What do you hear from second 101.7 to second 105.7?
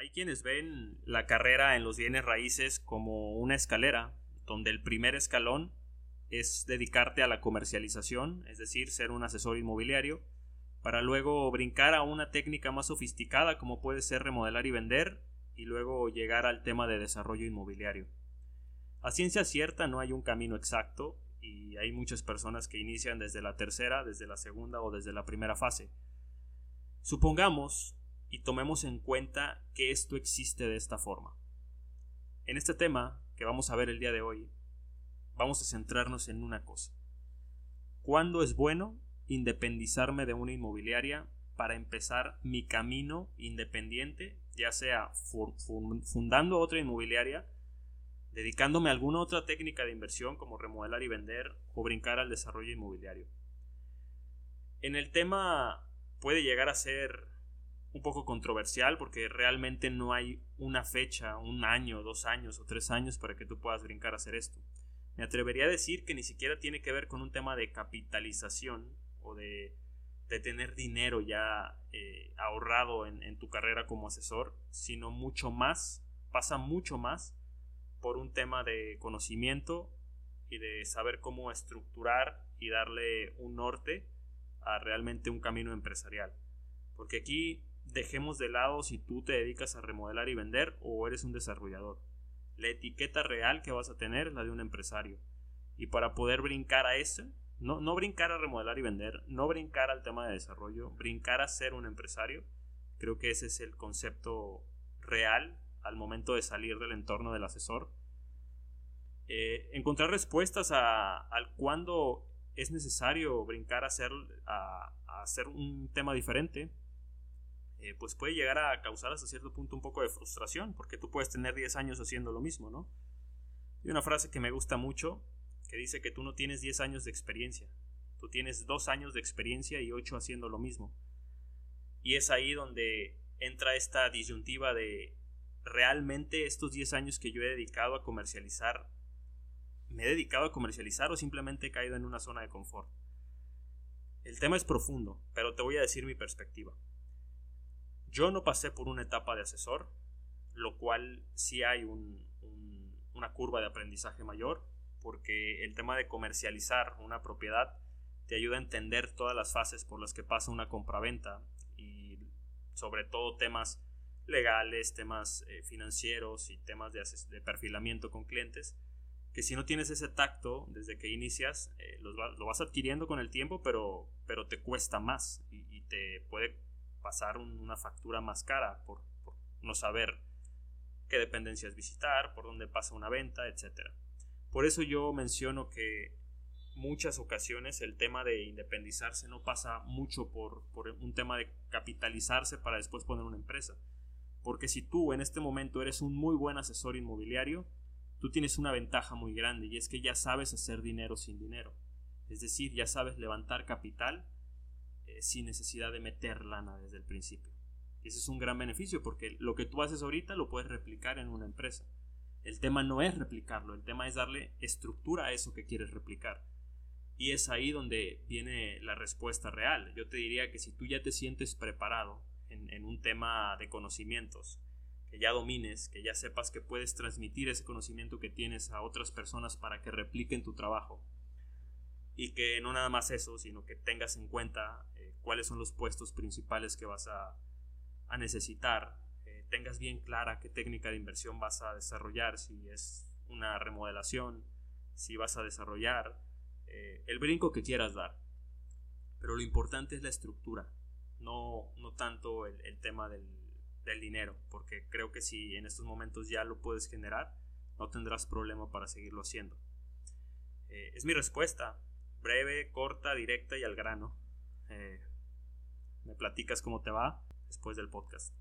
un empresario, creo que ese es el concepto real